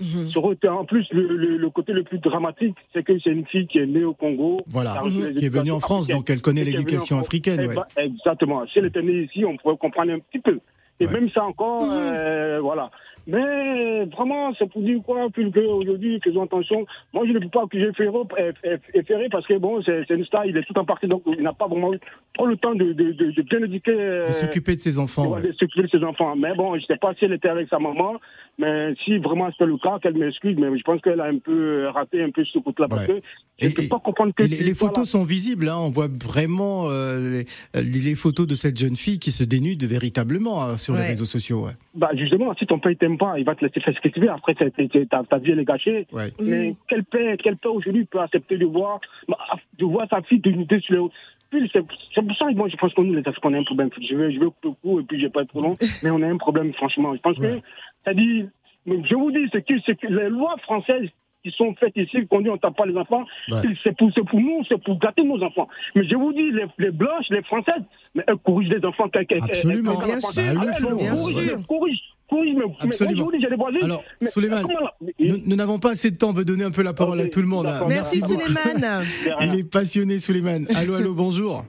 Mhm. 0.02 0.30
Sur- 0.30 0.44
En 0.70 0.86
plus, 0.86 1.06
le, 1.12 1.26
le, 1.38 1.58
le 1.58 1.70
côté 1.70 1.94
le 1.94 2.04
plus 2.04 2.18
dramatique, 2.20 2.76
c'est 2.94 3.04
que 3.04 3.18
c'est 3.20 3.30
une 3.30 3.46
fille 3.46 3.66
qui 3.68 3.78
est 3.80 3.86
née 3.86 4.04
au 4.04 4.14
Congo. 4.14 4.62
Voilà. 4.68 5.02
qui 5.04 5.46
est 5.46 5.50
venue 5.50 5.72
éducations 5.72 5.76
en 5.76 5.80
France, 5.80 6.08
donc 6.08 6.30
elle 6.30 6.42
connaît 6.42 6.64
venue 6.64 6.72
l'éducation 6.74 7.20
africaine. 7.20 7.60
Eh 7.64 7.68
ouais. 7.68 7.76
ben, 7.96 8.12
exactement. 8.14 8.66
Si 8.68 8.80
elle 8.80 8.86
était 8.88 9.02
née 9.02 9.24
ici, 9.24 9.46
on 9.46 9.56
pourrait 9.58 9.78
comprendre 9.78 10.12
un 10.12 10.20
petit 10.20 10.40
peu. 10.40 10.60
Et 11.00 11.08
Ouais. 11.08 11.14
même 11.14 11.30
ça 11.30 11.44
encore, 11.44 11.88
euh, 11.92 12.60
voilà. 12.62 12.90
Mais 13.28 14.06
vraiment, 14.06 14.54
c'est 14.58 14.70
pour 14.70 14.84
dire 14.84 15.00
quoi, 15.04 15.28
Phil, 15.34 15.52
qu'aujourd'hui, 15.52 16.20
faisons 16.24 16.44
attention. 16.44 16.86
Moi, 17.12 17.24
je 17.28 17.32
ne 17.34 17.40
peux 17.40 17.50
pas 17.50 17.64
accuser 17.64 17.92
Ferro, 17.98 18.28
euh, 18.40 18.52
euh, 18.68 18.78
Ferré 19.08 19.30
parce 19.32 19.48
que 19.48 19.58
bon, 19.58 19.82
c'est 19.84 20.08
une 20.12 20.24
star, 20.26 20.46
il 20.46 20.56
est 20.56 20.62
tout 20.62 20.78
en 20.78 20.86
partie, 20.86 21.08
donc 21.08 21.24
il 21.26 21.42
n'a 21.42 21.52
pas 21.54 21.68
vraiment 21.68 21.92
eu 21.92 22.00
trop 22.36 22.46
le 22.46 22.56
temps 22.56 22.76
de, 22.76 22.94
de, 22.94 23.14
de, 23.14 23.32
de 23.32 23.42
bien 23.42 23.64
éduquer. 23.64 23.96
euh, 23.98 24.28
De 24.28 24.32
s'occuper 24.34 24.76
de 24.76 24.80
ses 24.80 25.00
enfants. 25.00 25.26
ouais, 25.28 25.42
ouais. 25.42 25.48
de 25.48 25.54
s'occuper 25.54 25.88
de 25.88 25.90
ses 25.90 26.04
enfants. 26.04 26.36
Mais 26.36 26.54
bon, 26.54 26.76
je 26.76 26.82
ne 26.82 26.86
sais 26.86 26.98
pas 26.98 27.16
si 27.16 27.26
elle 27.26 27.34
était 27.34 27.50
avec 27.50 27.68
sa 27.70 27.80
maman, 27.80 28.14
mais 28.60 28.94
si 29.04 29.18
vraiment 29.18 29.50
c'était 29.52 29.66
le 29.66 29.78
cas, 29.78 29.98
qu'elle 30.00 30.14
m'excuse, 30.14 30.56
mais 30.60 30.78
je 30.78 30.84
pense 30.84 31.02
qu'elle 31.02 31.20
a 31.20 31.26
un 31.26 31.40
peu 31.40 31.88
raté 31.88 32.22
un 32.22 32.30
peu 32.30 32.46
ce 32.46 32.60
côté-là 32.60 32.88
parce 32.88 33.08
que 33.08 33.22
je 33.60 33.70
ne 33.70 33.74
peux 33.74 33.88
pas 33.88 34.00
comprendre 34.00 34.34
que. 34.36 34.44
Les, 34.44 34.74
photos 34.76 35.10
sont 35.10 35.24
visibles, 35.24 35.68
hein, 35.68 35.78
on 35.80 35.90
voit 35.90 36.10
vraiment 36.24 36.90
euh, 36.92 37.44
les, 37.74 37.82
les 37.82 38.14
photos 38.16 38.46
de 38.46 38.54
cette 38.54 38.78
jeune 38.78 38.96
fille 38.98 39.18
qui 39.18 39.32
se 39.32 39.44
dénude 39.44 39.84
véritablement 39.86 40.62
hein, 40.62 40.78
sur 40.86 40.94
les 40.96 41.02
réseaux 41.08 41.26
sociaux. 41.26 41.66
Ouais. 41.66 41.72
Bah, 41.94 42.10
justement, 42.16 42.54
si 42.56 42.66
ton 42.66 42.80
père 42.80 42.92
ne 42.92 42.96
t'aime 42.96 43.18
pas, 43.18 43.38
il 43.38 43.44
va 43.46 43.56
te 43.56 43.66
laisser 43.66 43.80
faire 43.82 43.94
ce 43.94 44.00
que 44.02 44.10
tu 44.10 44.20
veux. 44.20 44.30
Après, 44.30 44.54
t'as- 44.56 44.70
t'as- 44.70 45.06
ta, 45.06 45.24
ta 45.24 45.38
vie, 45.38 45.52
elle 45.52 45.60
est 45.60 45.66
gâchée. 45.66 46.08
Ouais. 46.12 46.32
Mais 46.42 46.76
quel 46.88 47.04
père, 47.04 47.36
quel 47.44 47.58
père 47.58 47.74
aujourd'hui 47.74 48.06
peut 48.06 48.20
accepter 48.20 48.58
de 48.58 48.66
voir, 48.66 49.00
bah, 49.28 49.38
de 49.78 49.86
voir 49.86 50.08
sa 50.10 50.22
fille 50.22 50.40
dénudée 50.40 50.80
sur 50.82 50.94
les. 51.04 51.10
Puis 51.52 51.70
C'est 51.74 51.82
pour 51.82 52.36
ça 52.38 52.46
que 52.52 52.56
moi 52.56 52.68
je 52.70 52.76
pense 52.76 52.94
que 52.94 53.02
nous 53.02 53.14
les 53.14 53.20
Africains 53.28 53.50
on 53.50 53.54
a 53.54 53.60
un 53.60 53.64
problème. 53.64 53.90
Je 54.02 54.16
vais, 54.16 54.32
je 54.34 54.40
vais 54.40 54.46
couper 54.48 54.70
le 54.70 54.74
coup 54.82 55.00
et 55.00 55.04
puis 55.04 55.20
je 55.20 55.26
vais 55.26 55.32
pas 55.32 55.42
être 55.44 55.50
trop 55.50 55.62
long, 55.62 55.76
mais 56.04 56.10
on 56.10 56.22
a 56.22 56.28
un 56.28 56.38
problème 56.38 56.74
franchement. 56.74 57.14
Je 57.16 57.22
pense 57.22 57.38
Ouais. 57.38 57.60
que, 57.60 57.68
c'est-à-dire, 58.04 58.48
je 58.88 59.16
vous 59.16 59.32
dis, 59.32 59.48
c'est 59.54 59.62
que, 59.66 59.74
c'est 59.86 59.96
que 60.00 60.08
les 60.08 60.30
lois 60.30 60.56
françaises 60.64 61.08
qui 61.46 61.56
sont 61.58 61.76
faites 61.80 61.96
ici, 61.96 62.26
qu'on 62.28 62.42
dit 62.42 62.50
on 62.50 62.58
tape 62.58 62.76
pas 62.76 62.86
les 62.88 62.98
enfants, 62.98 63.24
Ouais. 63.52 63.62
c'est 63.84 63.96
pour, 63.96 64.10
c'est 64.16 64.26
pour 64.26 64.40
nous, 64.40 64.64
c'est 64.68 64.82
pour 64.84 64.98
gâter 64.98 65.24
nos 65.24 65.42
enfants. 65.44 65.68
Mais 65.96 66.04
je 66.08 66.16
vous 66.16 66.34
dis, 66.34 66.52
les, 66.52 66.66
les 66.80 66.92
blanches, 66.92 67.26
les 67.30 67.44
françaises, 67.44 67.84
mais 68.16 68.24
elles 68.28 68.38
corrigent 68.38 68.70
les 68.74 68.84
enfants. 68.86 69.08
qu'elles- 69.10 69.28
qu'elles- 69.28 69.44
Absolument. 69.44 69.92
elles- 70.02 70.06
Bien 70.08 70.16
elles- 70.16 70.22
sûr. 70.22 70.42
elles- 70.42 70.48
elles 70.50 70.56
le 70.56 70.68
elles 70.68 70.74
font, 70.74 70.96
bien 70.96 71.12
elles 71.12 71.18
sûr. 71.18 71.68
corrigent, 71.68 72.02
corrigent, 72.30 72.56
mais, 72.58 72.66
mais 72.66 72.76
Absolument. 72.88 73.24
vous 73.26 73.32
dis, 73.32 73.38
j'ai 73.42 73.50
des 73.50 73.56
voisins. 73.56 73.78
Alors, 73.84 74.04
mais- 74.22 74.28
Souleymane, 74.30 74.66
Mais- 75.02 75.14
Nous 75.46 75.56
n'avons 75.56 75.78
pas 75.80 75.92
assez 75.92 76.10
de 76.12 76.18
temps, 76.18 76.30
on 76.30 76.34
veut 76.34 76.46
donner 76.46 76.64
un 76.64 76.72
peu 76.72 76.82
la 76.82 76.94
parole 76.94 77.22
à 77.22 77.28
tout 77.28 77.42
le 77.42 77.48
monde. 77.48 77.68
Merci 77.88 78.22
beaucoup. 78.22 78.42
Suleiman. 78.42 79.02
Il 79.42 79.60
est 79.60 79.72
passionné, 79.72 80.20
Souleymane. 80.20 80.66
Allô, 80.76 80.96
allô, 80.96 81.14
bonjour. 81.14 81.64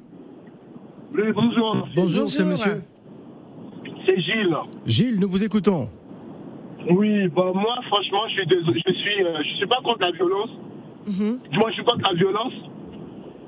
Oui, 1.14 1.22
bonjour, 1.34 1.88
Bonjour, 1.94 2.28
c'est 2.30 2.44
monsieur. 2.44 2.82
c'est 4.06 4.20
Gilles. 4.20 4.56
Gilles, 4.86 5.18
nous 5.20 5.28
vous 5.28 5.44
écoutons. 5.44 5.88
Oui, 6.90 7.28
bah 7.28 7.52
moi, 7.54 7.76
franchement, 7.88 8.20
je 8.28 8.34
suis 8.34 8.46
désolé, 8.46 8.80
je 8.86 8.92
suis, 8.92 9.22
euh, 9.24 9.42
je 9.42 9.56
suis 9.56 9.66
pas 9.66 9.80
contre 9.82 10.00
la 10.00 10.12
violence. 10.12 10.50
Mhm. 11.06 11.38
Moi, 11.54 11.70
je 11.70 11.74
suis 11.74 11.84
contre 11.84 12.02
la 12.02 12.14
violence. 12.14 12.52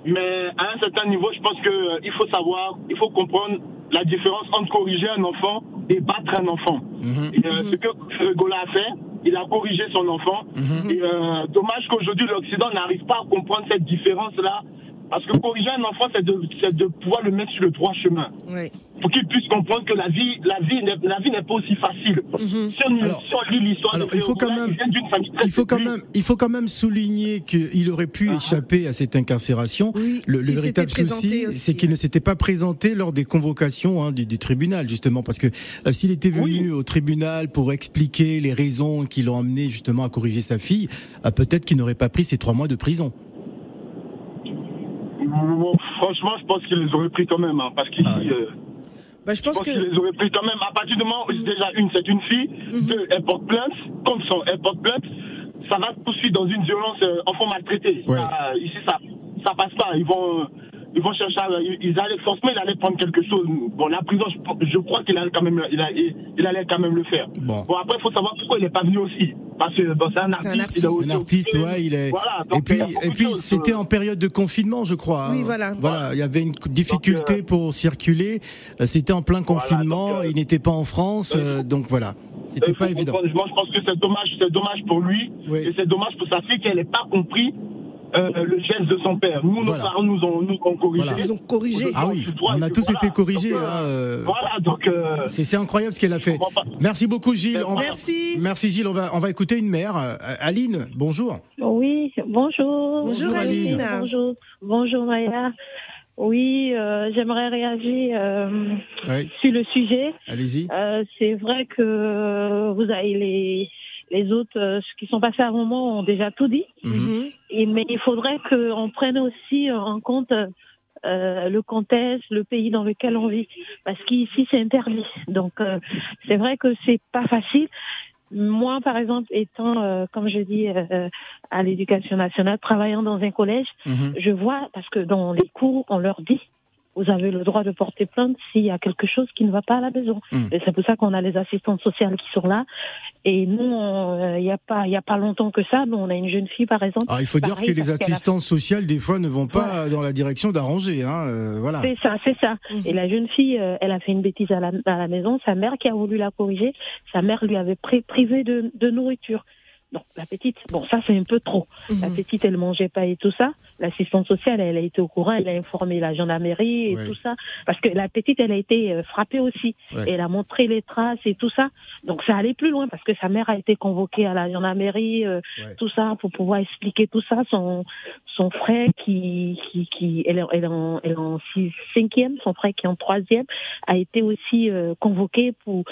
Mais 0.04 0.46
à 0.56 0.74
un 0.74 0.78
certain 0.78 1.08
niveau, 1.08 1.28
je 1.34 1.40
pense 1.40 1.60
que 1.60 1.68
euh, 1.68 1.98
il 2.04 2.12
faut 2.12 2.26
savoir, 2.28 2.78
il 2.88 2.96
faut 2.96 3.10
comprendre 3.10 3.58
la 3.92 4.04
différence 4.04 4.46
entre 4.52 4.70
corriger 4.70 5.08
un 5.16 5.24
enfant 5.24 5.62
et 5.88 6.00
battre 6.00 6.38
un 6.40 6.46
enfant. 6.46 6.80
Mhm. 7.02 7.30
Et, 7.34 7.46
euh, 7.46 7.70
Ce 7.70 7.76
que 7.76 7.88
Fregola 8.16 8.56
a 8.62 8.66
fait, 8.72 8.90
il 9.24 9.36
a 9.36 9.44
corrigé 9.50 9.82
son 9.92 10.06
enfant. 10.08 10.44
Mhm. 10.56 10.90
Et 10.90 11.00
euh, 11.02 11.46
dommage 11.48 11.86
qu'aujourd'hui 11.90 12.26
l'Occident 12.26 12.70
n'arrive 12.72 13.04
pas 13.06 13.20
à 13.22 13.26
comprendre 13.28 13.66
cette 13.68 13.84
différence-là. 13.84 14.62
Parce 15.10 15.24
que 15.24 15.38
corriger 15.38 15.70
un 15.70 15.82
enfant, 15.84 16.06
c'est 16.14 16.22
de, 16.24 16.38
c'est 16.60 16.74
de 16.76 16.86
pouvoir 16.86 17.22
le 17.22 17.30
mettre 17.30 17.50
sur 17.52 17.62
le 17.64 17.70
droit 17.70 17.92
chemin. 17.94 18.28
Oui. 18.46 18.70
Pour 19.00 19.10
qu'ils 19.10 19.26
puissent 19.28 19.48
comprendre 19.48 19.84
que 19.84 19.92
la 19.94 20.08
vie, 20.08 20.40
la 20.44 20.58
vie, 20.66 20.82
n'est- 20.82 21.08
la 21.08 21.20
vie 21.20 21.30
n'est 21.30 21.42
pas 21.42 21.54
aussi 21.54 21.74
facile. 21.76 22.20
Si, 22.38 22.82
on, 22.88 23.02
Alors- 23.02 23.22
si 23.26 23.32
on 23.34 23.50
lit 23.52 23.60
l'histoire 23.68 23.94
alors, 23.94 24.08
de 24.08 24.16
il 24.16 24.22
faut 24.22 24.34
quand 24.34 24.48
même- 24.54 24.70
il 24.70 24.74
vient 24.76 24.88
d'une 24.88 25.06
famille 25.06 25.30
très 25.32 25.46
Il 25.46 25.52
faut 25.52 25.66
quand 25.66 25.78
même, 25.78 26.00
il 26.14 26.22
faut 26.22 26.36
quand 26.36 26.48
même 26.48 26.68
souligner 26.68 27.40
qu'il 27.40 27.90
aurait 27.90 28.06
pu 28.08 28.30
échapper 28.30 28.86
à 28.88 28.92
cette 28.92 29.14
incarcération. 29.16 29.92
Oui, 29.94 30.20
le, 30.26 30.38
véritable 30.40 30.90
souci, 30.90 31.44
aussi, 31.46 31.58
c'est 31.58 31.74
qu'il 31.74 31.88
ouais. 31.88 31.92
ne 31.92 31.96
s'était 31.96 32.20
pas 32.20 32.34
présenté 32.36 32.94
lors 32.94 33.12
des 33.12 33.24
convocations 33.24 34.02
hein, 34.02 34.12
du, 34.12 34.26
du 34.26 34.38
tribunal, 34.38 34.88
justement, 34.88 35.22
parce 35.22 35.38
que 35.38 35.46
euh, 35.46 35.92
s'il 35.92 36.10
était 36.10 36.30
venu 36.30 36.70
au 36.72 36.82
tribunal 36.82 37.50
pour 37.50 37.72
expliquer 37.72 38.40
les 38.40 38.52
raisons 38.52 39.04
qui 39.04 39.22
l'ont 39.22 39.38
amené 39.38 39.64
justement 39.70 40.04
à 40.04 40.08
corriger 40.08 40.40
sa 40.40 40.58
fille, 40.58 40.88
euh, 41.24 41.30
peut-être 41.30 41.64
qu'il 41.64 41.76
n'aurait 41.76 41.94
pas 41.94 42.08
pris 42.08 42.24
ces 42.24 42.38
trois 42.38 42.52
mois 42.54 42.68
de 42.68 42.74
prison. 42.74 43.12
Bon, 45.30 45.72
franchement, 46.00 46.30
je 46.40 46.46
pense 46.46 46.64
qu'ils 46.66 46.78
les 46.78 46.92
auraient 46.94 47.10
pris 47.10 47.26
quand 47.26 47.38
même, 47.38 47.60
hein, 47.60 47.70
parce 47.76 47.88
qu'ici, 47.90 48.02
Ah 48.06 48.18
oui. 48.20 48.28
euh, 48.30 48.46
Bah, 49.26 49.34
je 49.34 49.38
je 49.38 49.42
pense 49.42 49.58
pense 49.58 49.62
qu'ils 49.64 49.74
que. 49.74 49.90
les 49.90 49.98
auraient 49.98 50.12
pris 50.12 50.30
quand 50.30 50.44
même. 50.44 50.58
À 50.68 50.72
partir 50.72 50.96
du 50.96 51.04
moment 51.04 51.26
où 51.28 51.32
déjà 51.32 51.70
une, 51.74 51.90
c'est 51.94 52.06
une 52.08 52.20
fille, 52.22 52.48
deux, 52.82 53.06
elle 53.10 53.22
porte 53.24 53.46
plainte, 53.46 53.72
comme 54.06 54.22
son, 54.22 54.42
elle 54.50 54.58
porte 54.58 54.80
plainte, 54.82 55.04
ça 55.70 55.78
va 55.78 55.92
poursuivre 56.04 56.34
dans 56.34 56.46
une 56.46 56.62
violence 56.64 56.96
euh, 57.02 57.20
enfant 57.26 57.46
maltraité. 57.52 58.04
Ouais. 58.06 58.16
Ça, 58.16 58.52
ici, 58.56 58.76
ça, 58.88 58.98
ça 59.46 59.54
passe 59.54 59.74
pas. 59.74 59.96
Ils 59.96 60.04
vont, 60.06 60.48
ils 60.94 61.02
vont 61.02 61.12
chercher, 61.12 61.38
à- 61.40 61.48
ils 61.60 61.94
allaient 62.00 62.18
forcément, 62.24 62.52
il 62.54 62.58
allait 62.62 62.76
prendre 62.76 62.96
quelque 62.96 63.22
chose. 63.28 63.46
Bon, 63.76 63.88
la 63.88 64.02
prison, 64.02 64.24
je, 64.30 64.66
je 64.66 64.78
crois 64.78 65.02
qu'il 65.04 65.18
allait 65.18 65.30
quand 65.30 65.42
même, 65.42 65.62
il, 65.70 65.80
a- 65.80 65.90
il- 65.92 66.14
il 66.38 66.46
allait 66.46 66.64
quand 66.68 66.78
même 66.78 66.94
le 66.94 67.04
faire. 67.04 67.28
Bon. 67.42 67.60
après, 67.62 67.98
il 67.98 68.02
faut 68.02 68.10
savoir 68.12 68.34
pourquoi 68.38 68.58
il 68.58 68.64
n'est 68.64 68.70
pas 68.70 68.82
venu 68.82 68.98
aussi. 68.98 69.34
Parce 69.58 69.74
que 69.74 69.92
bon, 69.94 70.06
c'est 70.12 70.20
un 70.20 70.32
artiste. 70.32 70.54
il 70.54 70.60
est 70.60 70.62
artiste. 70.62 70.86
aussi 70.86 71.10
Un 71.10 71.14
artiste, 71.14 71.54
ouais, 71.58 71.84
il 71.84 71.94
est. 71.94 72.10
Voilà, 72.10 72.44
et 72.56 72.62
puis, 72.62 72.78
il 72.78 73.06
et 73.08 73.10
puis, 73.10 73.32
c'était 73.32 73.72
euh, 73.72 73.78
en 73.78 73.84
période 73.84 74.18
de 74.18 74.28
confinement, 74.28 74.84
je 74.84 74.94
crois. 74.94 75.28
Oui, 75.30 75.38
hein. 75.40 75.44
voilà. 75.44 75.74
Voilà, 75.78 76.10
il 76.12 76.18
y 76.18 76.22
avait 76.22 76.42
une 76.42 76.52
difficulté 76.70 77.40
euh, 77.40 77.42
pour 77.42 77.74
circuler. 77.74 78.40
Euh, 78.80 78.86
C'était 78.86 79.12
en 79.12 79.22
plein 79.22 79.42
Voilà, 79.42 79.60
confinement. 79.60 80.08
donc, 80.14 80.24
euh, 80.24 80.28
il 80.30 80.36
n'était 80.36 80.58
pas 80.60 80.70
en 80.70 80.84
France, 80.84 81.34
euh, 81.36 81.62
donc 81.64 81.86
voilà. 81.88 82.14
C'était 82.46 82.70
il 82.70 82.76
pas 82.76 82.88
évident. 82.88 83.12
Moi, 83.12 83.22
je 83.48 83.54
pense 83.54 83.68
que 83.70 83.78
c'est 83.86 83.98
dommage, 83.98 84.28
c'est 84.38 84.50
dommage 84.50 84.82
pour 84.86 85.00
lui, 85.00 85.30
Oui. 85.50 85.58
et 85.58 85.72
c'est 85.76 85.86
dommage 85.86 86.16
pour 86.18 86.28
sa 86.28 86.40
fille 86.42 86.60
qu'elle 86.60 86.76
n'ait 86.76 86.84
pas 86.84 87.06
compris 87.10 87.52
euh, 88.14 88.30
le 88.44 88.58
geste 88.60 88.82
de 88.86 88.98
son 89.02 89.16
père. 89.18 89.44
Nous, 89.44 89.62
Voilà. 89.64 89.78
nos 89.78 89.84
parents 89.88 90.02
nous 90.02 90.20
ont, 90.24 90.40
nous 90.42 90.58
ont 90.64 90.76
corrigé. 90.76 91.04
Voilà. 91.04 91.18
Ils 91.24 91.32
ont 91.32 91.36
corrigé. 91.36 91.86
Ah 91.94 92.06
oui, 92.08 92.26
on 92.42 92.62
a 92.62 92.70
tous 92.70 92.88
été 92.90 93.10
corrigés. 93.10 93.52
hein, 93.54 93.82
euh, 93.82 94.22
Voilà, 94.24 94.58
donc. 94.60 94.86
euh, 94.86 95.26
C'est 95.26 95.44
c'est 95.44 95.56
incroyable 95.56 95.92
ce 95.92 96.00
qu'elle 96.00 96.12
a 96.12 96.18
fait. 96.18 96.38
Merci 96.80 97.06
beaucoup 97.06 97.34
Gilles. 97.34 97.62
On 97.66 97.74
va- 97.74 97.80
Merci. 97.82 98.36
Merci 98.40 98.70
Gilles. 98.70 98.86
On 98.88 98.92
va, 98.92 99.10
on 99.14 99.18
va 99.18 99.30
écouter 99.30 99.58
une 99.58 99.68
mère. 99.68 99.96
Euh, 99.96 100.16
Aline, 100.40 100.86
bonjour. 100.96 101.38
Oui, 101.60 102.12
bonjour. 102.26 103.04
Bonjour, 103.06 103.34
Aline. 103.34 103.82
Bonjour, 104.00 104.34
bonjour 104.62 105.04
Maya. 105.04 105.52
Oui, 106.16 106.72
euh, 106.74 107.10
j'aimerais 107.14 107.48
réagir 107.48 108.16
euh, 108.18 108.74
Oui, 109.08 109.30
sur 109.40 109.52
le 109.52 109.62
sujet. 109.72 110.12
allez-y. 110.26 110.66
Euh, 110.72 111.04
c'est 111.18 111.34
vrai 111.34 111.66
que 111.66 112.72
vous 112.72 112.90
avez 112.90 113.14
les 113.14 113.68
les 114.10 114.32
autres 114.32 114.58
euh, 114.58 114.80
qui 114.98 115.06
sont 115.06 115.20
passés 115.20 115.42
à 115.42 115.48
un 115.48 115.52
moment 115.52 115.98
ont 115.98 116.02
déjà 116.02 116.30
tout 116.30 116.48
dit. 116.48 116.64
Mhm. 116.84 116.92
Mhm. 116.92 117.26
Et, 117.50 117.66
mais 117.66 117.84
il 117.88 117.98
faudrait 117.98 118.38
qu'on 118.48 118.90
prenne 118.90 119.18
aussi 119.18 119.70
en 119.70 120.00
compte 120.00 120.32
euh, 121.04 121.48
le 121.48 121.62
contexte, 121.62 122.28
le 122.30 122.44
pays 122.44 122.70
dans 122.70 122.82
lequel 122.84 123.16
on 123.16 123.28
vit, 123.28 123.48
parce 123.84 124.02
qu'ici 124.04 124.46
c'est 124.50 124.60
interdit. 124.60 125.04
Donc 125.28 125.60
euh, 125.60 125.78
c'est 126.26 126.36
vrai 126.36 126.56
que 126.56 126.74
c'est 126.84 127.00
pas 127.12 127.26
facile. 127.26 127.68
Moi, 128.30 128.80
par 128.82 128.96
exemple, 128.98 129.26
étant, 129.30 129.80
euh, 129.82 130.04
comme 130.12 130.28
je 130.28 130.40
dis, 130.40 130.68
euh, 130.68 131.08
à 131.50 131.62
l'éducation 131.62 132.16
nationale, 132.18 132.58
travaillant 132.58 133.02
dans 133.02 133.22
un 133.22 133.30
collège, 133.30 133.68
Mhm. 133.86 134.14
je 134.18 134.30
vois, 134.30 134.68
parce 134.74 134.86
que 134.90 134.98
dans 135.00 135.32
les 135.32 135.48
cours, 135.54 135.86
on 135.88 135.96
leur 135.98 136.20
dit, 136.20 136.40
vous 136.98 137.10
avez 137.10 137.30
le 137.30 137.44
droit 137.44 137.62
de 137.64 137.70
porter 137.70 138.06
plainte 138.06 138.36
s'il 138.52 138.64
y 138.64 138.70
a 138.70 138.78
quelque 138.78 139.06
chose 139.06 139.28
qui 139.36 139.44
ne 139.44 139.50
va 139.50 139.62
pas 139.62 139.76
à 139.78 139.80
la 139.80 139.90
maison. 139.90 140.20
Mm. 140.32 140.48
Et 140.52 140.60
c'est 140.64 140.72
pour 140.72 140.84
ça 140.84 140.96
qu'on 140.96 141.14
a 141.14 141.20
les 141.20 141.36
assistantes 141.36 141.80
sociales 141.82 142.16
qui 142.16 142.26
sont 142.34 142.46
là. 142.46 142.64
Et 143.24 143.46
nous, 143.46 143.80
euh, 143.80 144.36
il 144.38 144.44
n'y 144.44 144.50
a 144.52 144.58
pas, 144.58 144.86
il 144.86 144.90
y 144.92 144.96
a 144.96 145.02
pas 145.02 145.16
longtemps 145.16 145.50
que 145.50 145.62
ça, 145.70 145.84
nous, 145.86 145.96
on 145.96 146.08
a 146.10 146.14
une 146.14 146.28
jeune 146.28 146.48
fille, 146.48 146.66
par 146.66 146.82
exemple. 146.82 147.06
Alors, 147.08 147.20
il 147.20 147.26
faut 147.26 147.40
dire 147.40 147.56
que 147.56 147.70
les 147.70 147.90
a- 147.90 147.94
assistantes 147.94 148.40
sociales, 148.40 148.86
des 148.86 148.98
fois, 149.00 149.18
ne 149.18 149.28
vont 149.28 149.46
pas 149.46 149.88
dans 149.88 150.02
la 150.02 150.12
direction 150.12 150.50
d'arranger. 150.52 151.02
Hein, 151.04 151.26
euh, 151.28 151.58
voilà. 151.60 151.80
C'est 151.82 151.96
ça, 152.02 152.16
c'est 152.24 152.36
ça. 152.42 152.54
Mhm. 152.70 152.82
Et 152.86 152.92
la 152.92 153.08
jeune 153.08 153.28
fille, 153.28 153.58
euh, 153.58 153.76
elle 153.80 153.92
a 153.92 154.00
fait 154.00 154.12
une 154.12 154.22
bêtise 154.22 154.50
à 154.50 154.60
la, 154.60 154.70
à 154.86 154.96
la 154.98 155.08
maison. 155.08 155.38
Sa 155.44 155.54
mère 155.54 155.74
qui 155.80 155.88
a 155.88 155.92
voulu 155.94 156.16
la 156.16 156.30
corriger, 156.30 156.72
sa 157.12 157.22
mère 157.22 157.44
lui 157.44 157.56
avait 157.56 157.74
pri- 157.76 158.02
privé 158.02 158.44
de, 158.44 158.70
de 158.74 158.90
nourriture. 158.90 159.44
Donc 159.92 160.02
la 160.18 160.26
petite, 160.26 160.56
bon 160.70 160.84
ça 160.90 161.00
c'est 161.06 161.16
un 161.16 161.22
peu 161.22 161.40
trop. 161.40 161.66
La 162.02 162.08
Mhm. 162.10 162.16
petite 162.16 162.44
elle 162.44 162.58
mangeait 162.58 162.90
pas 162.90 163.06
et 163.06 163.16
tout 163.16 163.32
ça. 163.38 163.52
L'assistante 163.80 164.26
sociale 164.26 164.60
elle 164.60 164.76
a 164.76 164.80
été 164.80 165.00
au 165.00 165.08
courant, 165.08 165.32
elle 165.32 165.48
a 165.48 165.52
informé 165.52 166.00
la 166.00 166.12
gendarmerie 166.14 166.92
et 166.92 166.96
tout 167.06 167.14
ça. 167.22 167.34
Parce 167.66 167.80
que 167.80 167.88
la 167.88 168.08
petite 168.08 168.40
elle 168.40 168.52
a 168.52 168.56
été 168.56 168.92
euh, 168.92 169.02
frappée 169.04 169.40
aussi. 169.40 169.74
Et 170.06 170.10
elle 170.12 170.20
a 170.20 170.28
montré 170.28 170.66
les 170.66 170.82
traces 170.82 171.18
et 171.24 171.34
tout 171.34 171.50
ça. 171.50 171.68
Donc 172.04 172.22
ça 172.24 172.36
allait 172.36 172.54
plus 172.54 172.70
loin 172.70 172.88
parce 172.88 173.02
que 173.04 173.12
sa 173.20 173.28
mère 173.28 173.48
a 173.50 173.56
été 173.56 173.76
convoquée 173.76 174.26
à 174.26 174.34
la 174.34 174.50
gendarmerie, 174.50 175.24
euh, 175.26 175.40
tout 175.78 175.88
ça 175.90 176.16
pour 176.20 176.30
pouvoir 176.30 176.60
expliquer 176.60 177.06
tout 177.06 177.22
ça. 177.28 177.42
Son 177.50 177.84
son 178.36 178.50
frère 178.50 178.88
qui 179.04 179.58
qui 179.70 179.86
qui 179.96 180.24
elle, 180.26 180.38
est- 180.38 180.44
elle 180.52 180.66
en 180.66 181.00
elle 181.04 181.18
en 181.18 181.38
six, 181.52 181.72
cinquième, 181.94 182.36
son 182.44 182.54
frère 182.54 182.72
qui 182.76 182.86
est 182.86 182.88
en 182.88 182.96
troisième 182.96 183.44
a 183.86 183.96
été 183.96 184.22
aussi 184.22 184.70
euh, 184.70 184.94
convoqué 184.98 185.52
pour 185.64 185.84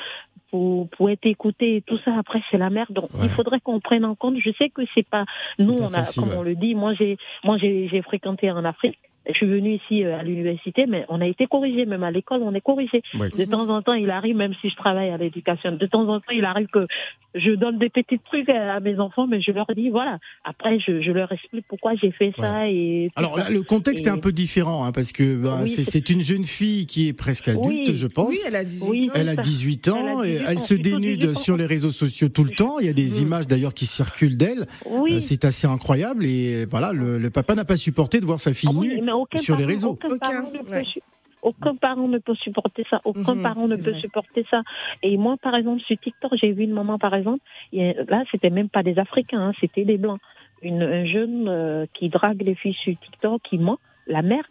pour, 0.53 0.89
pour 0.91 1.11
être 1.11 1.27
écouté 1.27 1.77
et 1.77 1.83
tout 1.83 1.99
ça. 2.05 2.13
Après, 2.17 2.41
c'est 2.51 2.57
la 2.57 2.71
mère. 2.71 2.87
Donc, 2.91 3.11
Ouais. 3.15 3.25
il 3.25 3.29
faudrait 3.31 3.59
qu'on 3.59 3.81
prenne 3.81 4.05
en 4.05 4.15
compte. 4.15 4.37
Je 4.39 4.51
sais 4.57 4.69
que 4.69 4.83
c'est 4.95 5.07
pas 5.07 5.25
nous, 5.59 5.75
pas 5.75 5.83
on 5.83 5.87
a, 5.89 5.91
facile, 5.91 6.23
comme 6.23 6.31
ouais. 6.33 6.39
on 6.39 6.43
le 6.45 6.55
dit. 6.55 6.77
Moi, 6.77 6.95
j'ai, 6.95 7.17
moi, 7.43 7.59
j'ai, 7.59 7.76
j'ai 7.89 8.03
fréquenté 8.03 8.51
en 8.51 8.65
Afrique. 8.65 8.99
Je 9.29 9.33
suis 9.35 9.47
venue 9.47 9.75
ici 9.75 10.05
euh, 10.05 10.19
à 10.19 10.23
l'université, 10.23 10.87
mais 10.87 11.05
on 11.09 11.21
a 11.21 11.27
été 11.27 11.47
corrigé. 11.47 11.85
Même 11.87 12.03
à 12.05 12.11
l'école, 12.11 12.43
on 12.43 12.55
est 12.55 12.61
corrigé. 12.61 13.03
De 13.37 13.45
temps 13.45 13.69
en 13.69 13.83
temps, 13.83 13.95
il 13.95 14.11
arrive, 14.11 14.37
même 14.37 14.55
si 14.61 14.69
je 14.71 14.77
travaille 14.77 15.11
à 15.11 15.17
l'éducation, 15.17 15.73
de 15.73 15.87
temps 15.87 16.09
en 16.09 16.21
temps, 16.21 16.33
il 16.33 16.45
arrive 16.45 16.69
que 16.69 16.87
je 17.35 17.51
donne 17.51 17.79
des 17.79 17.91
petits 17.91 18.19
trucs 18.21 18.49
à 18.49 18.81
mes 18.81 18.99
enfants, 18.99 19.27
mais 19.27 19.43
je 19.43 19.51
leur 19.51 19.67
dis, 19.77 19.91
voilà. 19.91 20.19
Après, 20.45 20.79
je, 20.79 21.03
je 21.03 21.11
leur 21.11 21.31
explique 21.33 21.67
pourquoi 21.69 21.93
j'ai 22.01 22.11
fait 22.13 22.33
ça 22.39 22.69
et. 22.69 23.09
Alors 23.17 23.37
là, 23.37 23.51
le 23.51 23.63
contexte 23.63 24.07
Et- 24.07 24.09
est 24.09 24.13
un 24.13 24.19
peu 24.19 24.33
différent 24.33 24.85
hein, 24.85 24.93
parce 24.93 25.13
que 25.13 25.63
Oui, 25.63 25.69
c'est 25.69 26.09
une 26.11 26.23
jeune 26.23 26.45
fille 26.47 26.87
qui 26.87 27.09
est 27.09 27.13
presque 27.13 27.49
adulte, 27.49 27.89
Oui. 27.89 27.95
je 27.97 28.07
pense. 28.07 28.29
Oui, 28.31 28.39
elle 28.47 28.57
a 28.57 28.65
18 28.65 28.89
Oui. 28.89 29.09
ans. 29.09 29.13
Elle 29.17 29.29
a 29.29 29.35
ça. 29.35 29.43
18 29.43 29.89
ans 29.89 29.97
Elle 29.99 30.07
a 30.09 30.25
et 30.27 30.33
18 30.39 30.45
elle 30.49 30.57
ans, 30.57 30.61
se 30.61 30.75
dénude 30.75 31.19
18 31.21 31.31
ans. 31.37 31.41
sur 31.41 31.57
les 31.57 31.67
réseaux 31.67 31.91
sociaux 31.91 32.29
tout 32.29 32.45
le 32.45 32.51
temps. 32.51 32.79
Il 32.79 32.87
y 32.87 32.91
a 32.91 32.95
des 32.95 33.11
Mhm. 33.21 33.27
images 33.27 33.47
d'ailleurs 33.47 33.75
qui 33.75 33.87
circulent 33.87 34.37
d'elle. 34.39 34.67
Oui. 34.89 35.15
Euh, 35.17 35.21
C'est 35.21 35.45
assez 35.45 35.67
incroyable 35.67 36.25
et 36.25 36.65
voilà, 36.65 36.93
le, 36.93 37.19
le 37.19 37.31
papa 37.31 37.55
n'a 37.55 37.65
pas 37.65 37.77
supporté 37.77 38.21
de 38.21 38.25
voir 38.25 38.41
sa 38.41 38.55
fille 38.55 38.71
Ah 38.73 38.77
oui, 38.79 38.89
nue 38.97 39.01
mais 39.03 39.13
aucun 39.19 39.39
sur 39.39 39.57
les 39.57 39.63
parent- 39.65 39.69
réseaux. 39.73 39.91
Aucun, 39.91 40.09
Aucun, 40.09 40.19
parent 40.19 40.51
ne 40.53 40.59
peut 40.63 40.71
ouais. 40.71 40.85
su- 40.85 41.01
aucun 41.43 41.77
parent 41.77 42.09
ne 42.09 42.19
peut 42.19 42.35
supporter 42.35 42.85
ça. 42.91 43.01
Aucun 43.05 43.35
Mhm, 43.37 43.43
parent 43.43 43.69
ne 43.69 43.77
peut 43.77 43.91
vrai. 43.91 44.01
supporter 44.01 44.45
ça. 44.51 44.63
Et 45.03 45.17
moi, 45.17 45.37
par 45.41 45.55
exemple, 45.55 45.81
sur 45.83 45.97
TikTok, 45.99 46.33
j'ai 46.41 46.53
vu 46.53 46.65
une 46.65 46.73
maman, 46.73 46.99
par 46.99 47.15
exemple, 47.15 47.41
a- 47.75 47.93
là, 48.09 48.25
c'était 48.31 48.51
même 48.51 48.69
pas 48.69 48.83
des 48.83 48.99
Africains, 48.99 49.41
hein, 49.49 49.53
c'était 49.61 49.85
des 49.85 49.99
Blancs. 49.99 50.21
Une, 50.63 50.83
un 50.83 51.05
jeune 51.05 51.47
euh, 51.49 51.87
qui 51.95 52.09
drague 52.09 52.43
les 52.43 52.55
filles 52.55 52.75
sur 52.75 52.99
TikTok, 52.99 53.43
qui 53.43 53.59
ment. 53.59 53.79
La 54.07 54.23
mère, 54.23 54.45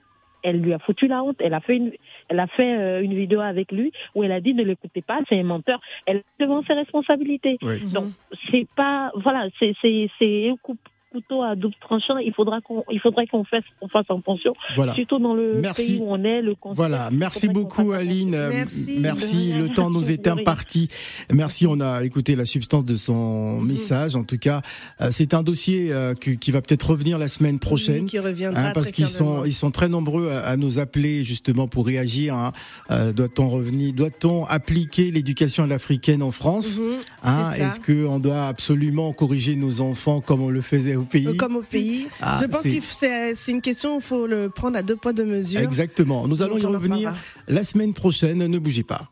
elle 0.43 0.61
lui 0.61 0.71
a 0.73 0.79
foutu 0.79 1.07
la 1.07 1.23
honte. 1.23 1.37
Elle 1.39 1.55
a 1.55 1.59
fait 1.59 1.75
une, 1.77 1.91
elle 2.29 2.39
a 2.39 2.45
fait 2.47 2.77
euh, 2.77 3.01
une 3.01 3.15
vidéo 3.15 3.39
avec 3.41 3.71
lui 3.71 3.91
où 4.13 4.23
elle 4.23 4.31
a 4.31 4.39
dit 4.39 4.53
ne 4.53 4.63
l'écoutez 4.63 5.01
pas, 5.01 5.19
c'est 5.27 5.39
un 5.39 5.43
menteur. 5.43 5.81
Elle 6.05 6.17
est 6.17 6.23
devant 6.39 6.61
ses 6.63 6.73
responsabilités. 6.73 7.57
Ouais. 7.63 7.79
Donc 7.91 8.11
c'est 8.51 8.67
pas 8.75 9.11
voilà, 9.15 9.47
c'est 9.59 9.73
c'est 9.81 10.07
c'est 10.19 10.49
un 10.49 10.55
coup 10.57 10.77
couteau 11.15 11.41
à 11.43 11.55
double 11.55 11.75
tranchant. 11.79 12.17
Il 12.17 12.33
faudra 12.33 12.59
qu'on 12.61 12.83
il 12.91 12.99
faudrait 12.99 13.27
qu'on 13.27 13.43
fasse 13.45 13.63
qu'on 13.79 13.87
fasse 13.87 14.05
attention, 14.09 14.53
Voilà. 14.75 14.93
surtout 14.95 15.19
dans 15.19 15.33
le 15.33 15.59
Merci. 15.61 15.87
pays 15.93 15.99
où 16.01 16.05
on 16.09 16.23
est, 16.23 16.41
le. 16.41 16.55
Voilà, 16.75 17.09
merci 17.11 17.47
beaucoup. 17.47 17.91
Aline. 17.93 18.35
Euh, 18.35 18.49
Merci. 18.51 18.97
Merci. 18.99 19.53
Le 19.53 19.69
temps 19.69 19.89
nous 19.89 20.11
est 20.11 20.27
imparti. 20.27 20.89
Merci, 21.31 21.65
on 21.67 21.79
a 21.79 22.03
écouté 22.03 22.35
la 22.35 22.45
substance 22.45 22.83
de 22.83 22.95
son 22.95 23.59
Mhm. 23.59 23.67
message. 23.67 24.15
En 24.15 24.23
tout 24.23 24.37
cas, 24.37 24.61
euh, 25.01 25.09
c'est 25.11 25.33
un 25.33 25.43
dossier 25.43 25.91
euh, 25.91 26.13
qui 26.15 26.51
va 26.51 26.61
peut-être 26.61 26.89
revenir 26.91 27.17
la 27.17 27.27
semaine 27.27 27.59
prochaine. 27.59 28.03
Oui, 28.03 28.09
qui 28.09 28.19
reviendra 28.19 28.61
Hein, 28.69 28.71
parce 28.73 28.91
qu'ils 28.91 29.07
sont 29.07 29.45
ils 29.45 29.53
sont 29.53 29.71
très 29.71 29.87
nombreux 29.89 30.29
à, 30.29 30.39
à 30.47 30.57
nous 30.57 30.79
appeler 30.79 31.23
justement 31.23 31.67
pour 31.67 31.85
réagir. 31.85 32.33
hein. 32.35 32.51
Euh, 32.91 33.13
doit-on 33.13 33.47
revenir 33.49 33.93
Doit-on 33.93 34.45
appliquer 34.45 35.11
l'éducation 35.11 35.63
à 35.63 35.67
l'africaine 35.67 36.21
en 36.23 36.31
France 36.31 36.79
Mhm. 36.79 36.95
hein? 37.23 37.51
Est-ce 37.57 37.79
qu'on 37.79 38.19
doit 38.19 38.47
absolument 38.47 39.13
corriger 39.13 39.55
nos 39.55 39.81
enfants 39.81 40.19
comme 40.21 40.41
on 40.41 40.49
le 40.49 40.61
faisait 40.61 40.95
au 40.95 41.04
pays 41.05 41.27
Euh, 41.27 41.35
Comme 41.35 41.55
au 41.57 41.61
pays. 41.61 42.07
Ah, 42.21 42.39
Je 42.41 42.45
pense 42.47 42.63
que 42.63 43.33
c'est 43.35 43.51
une 43.51 43.61
question, 43.61 43.97
il 43.99 44.01
faut 44.01 44.27
le 44.27 44.49
prendre 44.49 44.77
à 44.77 44.81
deux 44.81 44.95
poids, 44.95 45.13
deux 45.13 45.25
mesures. 45.25 45.61
Exactement. 45.61 46.27
Nous 46.27 46.41
allons 46.41 46.57
y 46.57 46.65
revenir 46.65 47.15
la 47.47 47.63
semaine 47.63 47.93
prochaine. 47.93 48.45
Ne 48.45 48.59
bougez 48.59 48.83
pas. 48.83 49.09